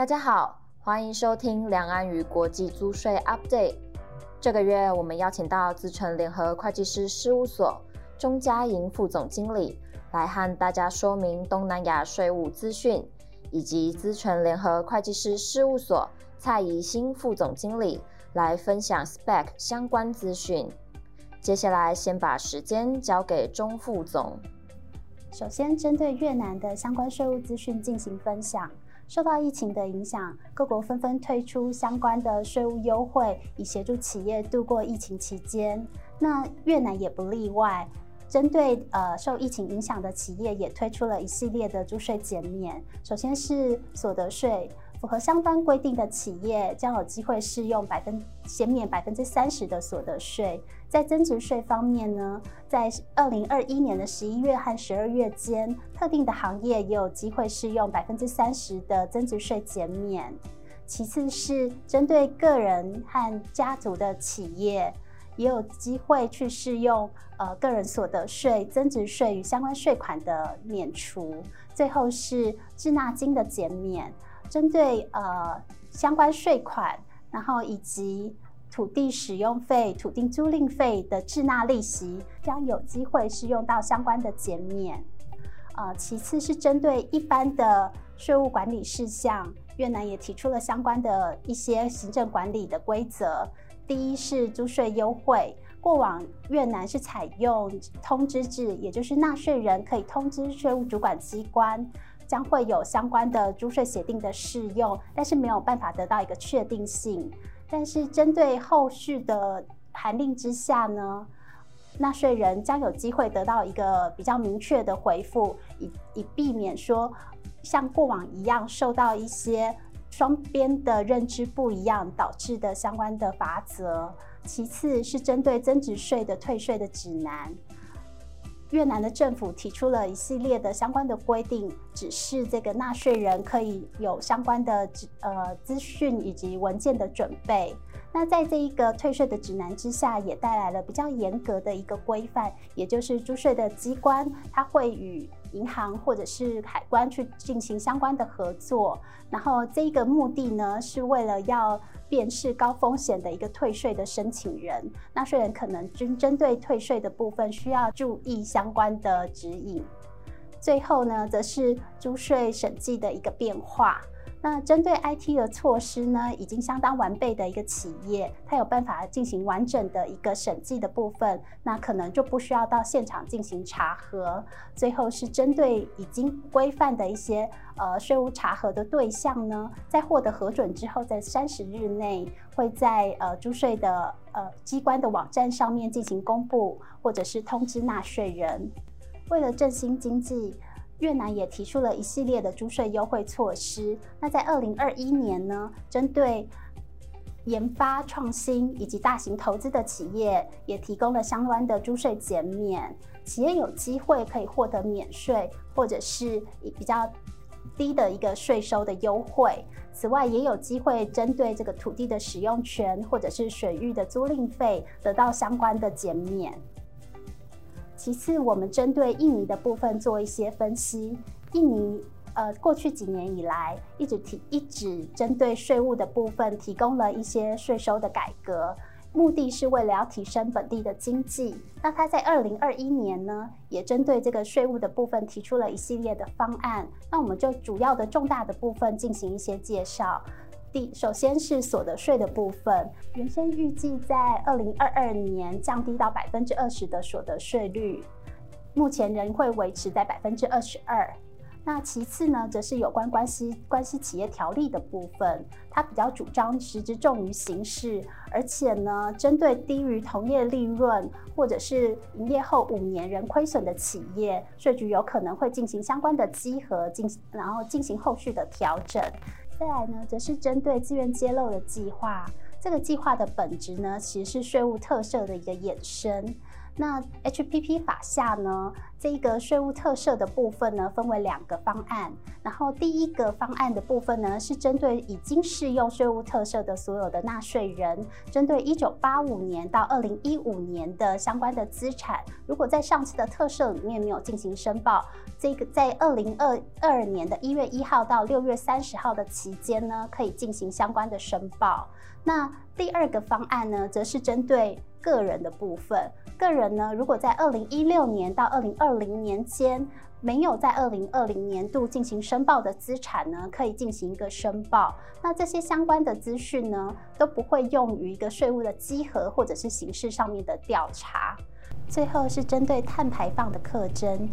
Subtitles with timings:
[0.00, 3.76] 大家好，欢迎收听两岸与国际租税 Update。
[4.40, 7.78] 这个月我们邀请到资诚联合会计师事务所
[8.16, 9.78] 钟嘉莹副总经理
[10.12, 13.06] 来和大家说明东南亚税务资讯，
[13.50, 16.08] 以及资诚联合会计师事务所
[16.38, 18.00] 蔡宜兴副总经理
[18.32, 20.66] 来分享 Spec 相关资讯。
[21.42, 24.38] 接下来先把时间交给钟副总。
[25.30, 28.70] 首先，针对越南的相关税务资讯进行分享。
[29.10, 35.84] 受到疫情的影响，各国纷纷推出相关的税务优惠，以协助企业度过疫情期间。
[36.16, 37.88] 那越南也不例外，
[38.28, 42.80] 针对呃受疫情影响的企业，也推出了一系列的租税减免。
[43.02, 44.70] 首先是所得税。
[45.00, 50.62] 符合相关规定的企业将有机会适用百分减免百分之三十的所得税。
[50.90, 60.34] 在增值税方面呢，在二零二一年的十一月和十二月间，特定的行业也有机会适用百分之三十的增值税减免。
[60.86, 64.92] 其次是针对个人和家族的企业，
[65.36, 71.40] 也有机会去适用呃个人所得税、增值税与相关税款的免除。
[71.72, 74.12] 最后是滞纳金的减免。
[74.48, 75.62] 针对呃
[75.92, 76.98] 相关税款，
[77.30, 78.36] 然后以及
[78.70, 85.02] 土地使用费、土地租赁费的滞纳利息，将有机会适用到相关的减免。
[85.76, 93.48] 呃，其次是针对一般的税务管理事项，越南也提出了相关的一些行政管理的规则。
[93.86, 97.70] 第一是租税优惠，过往越南是采用
[98.02, 101.90] 通知制，也就是纳税人可以通知税务主管机关。
[102.26, 107.28] 将会有相关的租税协定的适用，但是没有办法得到一个确定性。
[107.70, 111.26] 但是针对后续的函令之下呢，
[111.98, 117.12] 纳税人将有机会得到一个比较明确的回复，以以避免说
[117.62, 119.74] 像过往一样受到一些
[120.10, 124.12] 双边的认知不一样导致的相关的罚则。
[124.44, 127.54] 其次是针对增值税的退税的指南。
[128.70, 134.88] 越南的政府提出了一系列的相关的规定，指示这个纳税人可以有相关的
[135.20, 137.74] 呃资讯以及文件的准备。
[138.12, 159.84] 那在这一个退税的指南之下，也带来了比较严格的一个规范，也就是租税的机关，它会与银行或者是海关去进行相关的合作，然后这个目的呢，是为了要辨识高风险的一个退税的申请人，纳税人可能针针对退税的部分需要注意相关的指引。
[160.60, 164.00] 最后呢，则是租税审计的一个变化。
[164.42, 174.42] 那针对 IT 的措施呢，已经相当完备的一个企业，它有办法进行完整的一个审计的部分，那可能就不需要到现场进行查核。
[174.74, 177.46] 最后是针对已经规范的一些
[177.76, 188.70] 呃税务查核的对象呢，在获得核准之后，在三十日内会在呃租税的呃机关的网站上面进行公布，或者是通知纳税人。
[189.28, 190.56] 为了振兴经济。
[191.00, 193.98] 越南也提出了一系列的租税优惠措施。
[194.20, 196.48] 那在二零二一年呢，针对
[197.46, 202.94] 研发创新以及大型投资的企业，也提供了相关的租税减免。
[203.24, 206.42] 企业有机会可以获得免税，或者是
[206.78, 207.10] 比较
[207.76, 209.64] 低的一个税收的优惠。
[209.92, 216.52] 此外，也有机会针对这个土地的使用权或者是水域的租赁费，得到相关的减免。
[218.00, 221.18] 其次，我们针对印尼的部分做一些分析。
[221.52, 222.02] 印尼
[222.32, 228.74] 呃，过去几年以来一直提一直针对税务的部分提供了一些税收的改革，
[229.12, 231.54] 目的是为了要提升本地的经济。
[231.82, 236.88] 那他在二零二一年呢，也针对这个税务的部分提出了一系列的方案。
[237.12, 240.22] 那我们就主要的重大的部分进行一些介绍。
[240.72, 244.16] 第，首先是所得税的部分，原先预计在
[244.46, 248.04] 二零二二年降低到百分之二十的所得税率，
[248.74, 251.12] 目前仍会维持在百分之二十二。
[251.62, 269.02] 那其次呢，则是有关关系关系企业条例的部分，它比较主张实质重于形式，而且呢，针对低于同业利润或者是营业后五年仍亏损的企业，税局有可能会进行相关的稽核，进然后进行后续的调整。
[269.60, 272.24] 再来呢，则是针对自愿揭露的计划。
[272.58, 276.34] 这个计划的本质呢，其实是税务特赦的一个衍生。
[276.76, 282.10] 那 HPP 法下呢，这个税务特赦的部分呢，分为两个方案。
[282.42, 295.04] 然后第一个方案的部分呢，是针对已经适用税务特赦的所有的纳税人，针对一九八五年到二零一五年的相关的资产，如果在上次的特赦里面没有进行申报，
[295.40, 301.88] 这个在二零二二年的一月一号到六月三十号的期间呢，可以进行相关的申报。
[302.22, 306.12] 那第二个方案呢，则是针对个人的部分。
[306.36, 309.88] 个人呢，如果在二零一六年到二零二零年间
[310.20, 314.94] 没有在二零二零年度进行申报的资产呢，可以进行一个申报。
[315.22, 321.34] 那这些相关的资讯呢，都不会用于一个税务的稽核或者是形式上面的调查。
[321.88, 324.28] 最后是针对碳排放的课征，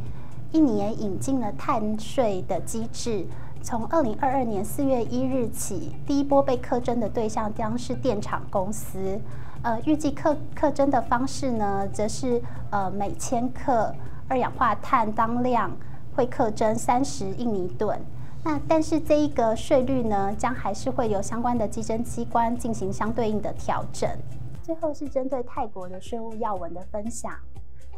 [0.53, 3.25] 印尼也引进了碳税的机制。
[3.61, 9.19] 从二零二二年四月一日起，第一波被课征的对象将是电厂公司。
[9.61, 13.93] 呃，预计课课征的方式呢，则是呃每千克
[14.29, 15.69] 二氧化碳当量
[16.15, 17.99] 会课征三十印尼盾。
[18.43, 24.09] 那但是这一个税率呢，将还是会由相关的计征机关进行相对应的调整。
[24.63, 27.33] 最后是针对泰国的税务要闻的分享。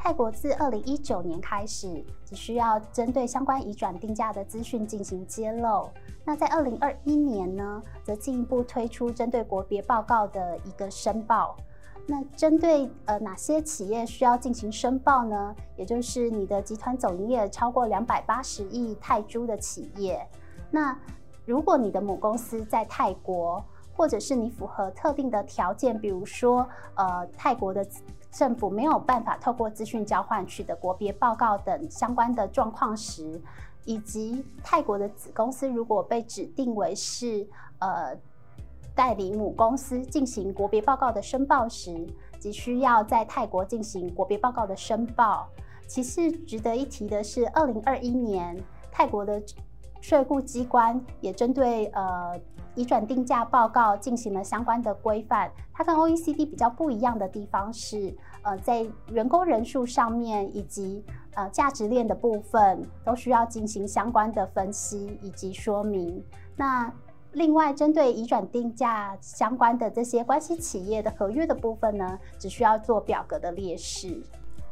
[0.02, 5.90] 泰国自二零一九年开始，只需要针对相关移转定价的资讯进行揭露。
[6.24, 11.58] 那在二零二一年呢，则进一步推出针对国别报告的一个申报。
[12.08, 15.54] 那针对呃哪些企业需要进行申报呢？
[15.76, 20.26] 也就是你的集团总营业超过两百八十亿泰铢的企业。
[20.72, 20.98] 那
[21.46, 23.62] 如果你的母公司在泰国，
[23.94, 27.86] 或者是你符合特定的条件，比如说呃泰国的。
[28.32, 33.42] 政府没有办法透过资讯交换取得国别报告等相关的状况时，
[33.86, 37.48] 以及泰国的子公司如果被指定为是
[37.80, 38.16] 呃
[38.94, 42.08] 代理母公司进行国别报告的申报时，
[42.40, 45.50] 即需要在泰国进行国别报告的申报。
[45.88, 48.56] 其次，值得一提的是，二零二一年
[48.92, 49.42] 泰国的
[50.02, 52.40] 税务机关也针对呃。
[52.80, 61.04] 移转定价报告进行了相关的规范，它跟 OECD 比较不一样的地方是，呃，在员工人数上面以及
[61.34, 66.24] 呃价值链的部分都需要进行相关的分析以及说明。
[66.56, 66.90] 那
[67.34, 74.24] 另外，针对移转定价相关的这些关系企业的合约的部分呢，只需要做表格的列示。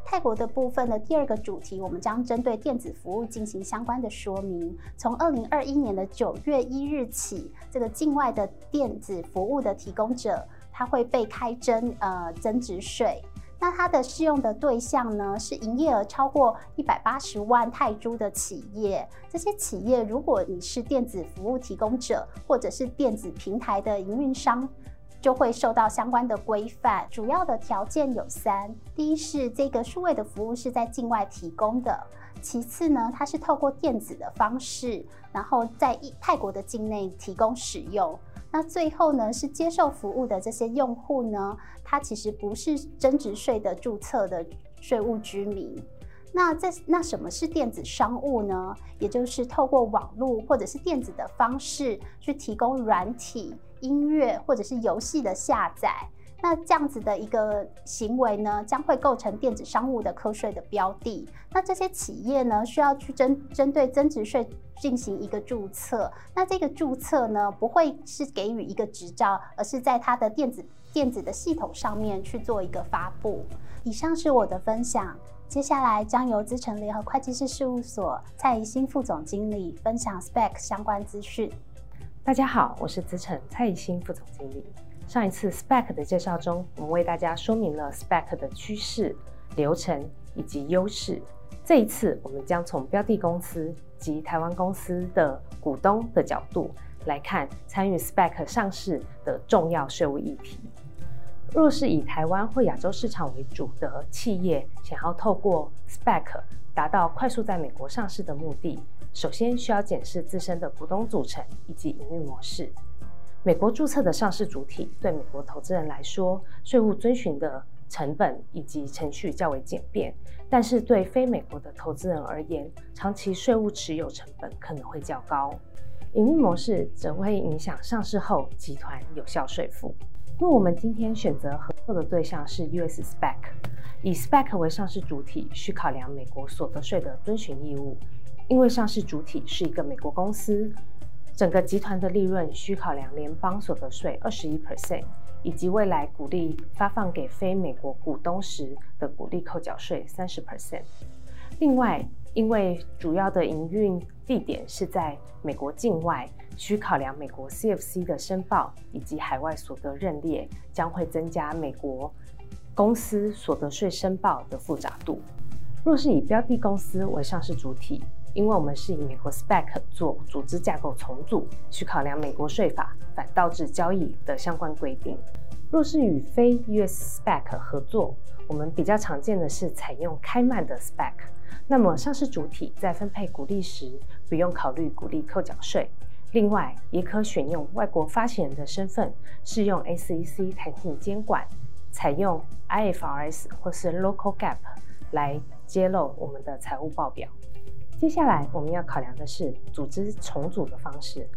[0.09, 4.73] 泰国的部分的第二个主题，我们将针对电子服务进行相关的说明。
[4.95, 13.21] 从二零二一年的九月一日起，这个境外的电子服务的提供者，它会被开征呃增值税。
[13.59, 19.05] 那它的适用的对象呢，是营业额超过一百八十万泰铢的企业。
[19.27, 24.65] 这些企业，如果你是电子服务提供者，或者是电子平台的营运商。
[25.21, 31.91] 就会受到相关的规范，主要的条件有三：第一是这个数位的服务是在境外提供的；
[32.41, 38.15] 其次呢，它是透过电子的方式，然后在泰国的境内提供使用；
[38.51, 44.45] 那最后呢，是接受服务的这些用户呢，它其实不是增值税的注册的
[44.79, 45.75] 税务居民。
[46.31, 48.75] 那这那什么是电子商务呢？
[48.99, 53.55] 也就是透过网络或者是电子的方式去提供软体。
[53.81, 55.91] 音乐或者是游戏的下载，
[56.41, 61.27] 那这样子的一个行为呢，将会构成电子商务的课税的标的。
[61.51, 64.47] 那这些企业呢，需要去针针对增值税
[64.79, 66.11] 进行一个注册。
[66.35, 70.63] 那这个注册呢，不会是给予一个执照，而是在它的电子
[70.93, 73.43] 电子的系统上面去做一个发布。
[73.83, 75.15] 以上是我的分享，
[75.47, 81.49] 接下来将由资诚联合会计师事务所蔡宜欣副总经理分享 Spec 相关资讯。
[82.27, 84.61] 大家好，我是资诚蔡宜兴副总经理。
[85.07, 89.15] 上一次 SPAC 的介绍中，我们为大家说明了 SPAC 的趋势、
[89.55, 90.05] 流程
[90.35, 91.21] 以及优势。
[91.63, 96.69] 这一次，我们将从标的公司及台湾公司的股东的角度
[97.05, 100.59] 来看参与 SPAC 上市的重要税务议题。
[101.53, 106.25] 若是以台湾或亚洲市场为主的企业，想要透过 SPAC
[106.73, 108.83] 达到快速在美国上市的目的，
[109.17, 112.71] 首先需要检视自身的股东组成以及营运模式。
[113.41, 120.13] 美国注册的上市主体对美国投资人来说，税务遵循的成本以及程序较为简便，
[120.47, 125.51] 但是对非美国的投资人而言，长期税务持有成本可能会较高。
[126.13, 129.95] 营运模式则会影响上市后集团有效税负。
[130.39, 133.37] 若我们今天选择合作的对象是 US SPAC，
[134.03, 137.97] 以 SPAC 为上市主体，需考量美国所得税的遵循义务。
[138.47, 140.71] 因为上市主体是一个美国公司，
[141.35, 145.03] 整个集团的利润需考量联邦所得税二十一 percent，
[145.43, 150.83] 以及未来股利发放给非美国股东时的股利扣缴税三十 percent。
[151.59, 162.09] 另外，因为主要的营运地点是在美国境外，需考量美国 CFC 的申报以及海外所得认列，将会增加美国
[162.73, 165.19] 公司所得税申报的复杂度。
[165.83, 168.03] 若是以标的公司为上市主体，
[168.37, 175.17] 因为我们是以美国 SPAC 做组织架构重组，去考量美国税法反倒置交易的相关规定。
[175.71, 178.15] 若是与非 US SPAC 合作，
[178.45, 181.13] 我们比较常见的是采用开曼的 SPAC。
[181.65, 183.91] 那么上市主体在分配股利时，
[184.29, 185.89] 不用考虑股利扣缴税。
[186.33, 189.11] 另外，也可选用外国发行人的身份，
[189.43, 191.43] 适用 SEC 弹性监管，
[191.91, 192.39] 采用
[192.69, 194.57] IFRS 或是 Local Gap
[195.09, 197.27] 来揭露我们的财务报表。
[197.99, 201.27] 接下来我们要考量的是组织重组的方式。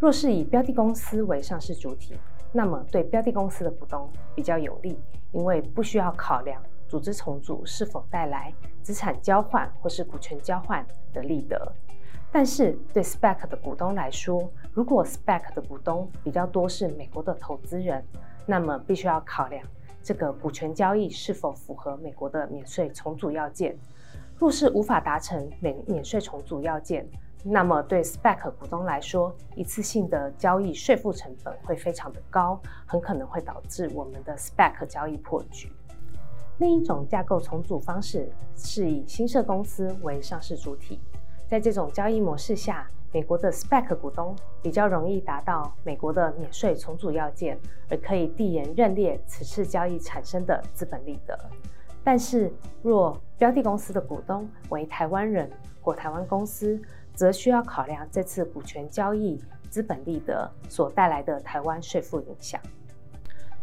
[0.00, 2.18] 若是以标的公司为上市主体，
[2.52, 4.98] 那么对标的公司的股东比较有利，
[5.30, 11.72] 因为不需要考量组织重组是否带来资产交换或是股权交换的利得。
[12.32, 18.04] 但是对 SPAC 的股东来说，如果 SPAC 的股东比较多是美国的投资人，
[18.44, 19.64] 那么必须要考量
[20.02, 23.78] 这个股权交易是否符合美国的免税重组要件。
[24.44, 27.08] 若是无法达成免免税重组要件，
[27.42, 35.72] 那么对 SPAC 股东来说，一次性的交易税负成本会非常的高，很可能会导致我们的 SPAC 交易破局。
[36.58, 41.00] 另一种架构重组方式是以新设公司为上市主体，
[41.48, 47.58] 在这种交易模式下，美国的 SPAC 股东比较容易达到美国的免税重组要件，
[47.88, 51.34] 而可以递延认列此次交易产生的资本利得。
[52.04, 56.78] 但是，若标的公司的股东为台湾人或台湾公司，
[57.14, 62.60] 则需要考量这次股权交易资本利得所带来的台湾税负影响。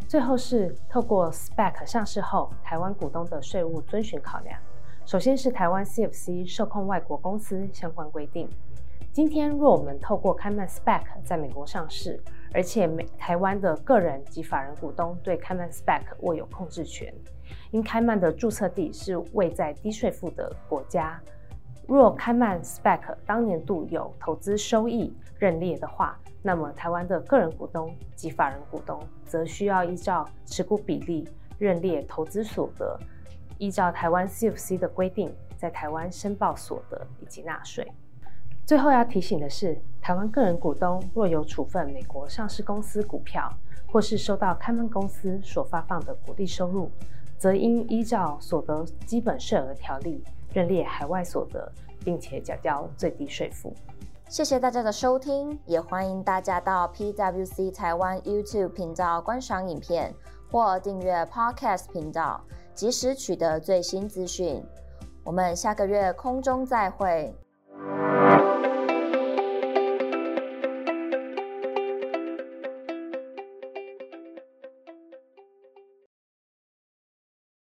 [0.08, 4.60] 最后是透过 SPAC 上市后，台湾股东的税务遵循考量。
[5.06, 8.50] 首先是台湾 CFC 受控外国公司相关规定。
[9.12, 12.22] 今天若我们透过开曼 SPAC 在美国上市，
[12.54, 17.14] 而且美台湾的个人及法人股东对开曼 SPAC 握有控制权。
[17.72, 21.22] 因开曼的注册地是位在低税负的国家，
[21.88, 31.28] 若开曼 SPAC 当年度有投资收益认列的话，那么台湾的个人股东及法人股东则需要依照持股比例
[31.58, 33.00] 认列投资所得，
[33.58, 37.90] 依照台湾 CFC 的规定，在台湾申报所得以及纳税。
[38.66, 43.52] 最后要提醒的是，台湾个人股东若有处分美国上市公司股票，
[43.92, 46.90] 或是收到开曼公司所发放的股利收入，
[47.38, 51.70] 则应依照所得基本税额条例认列海外所得，
[52.06, 53.74] 并且缴交最低税负。
[54.30, 60.16] 谢谢大家的收听，也欢迎大家到 PWC 台湾 YouTube 频道观赏影片
[60.50, 62.40] 或订阅 Podcast 频道，
[62.74, 64.64] 及时取得最新资讯。
[65.26, 67.36] 我们下个月空中再会。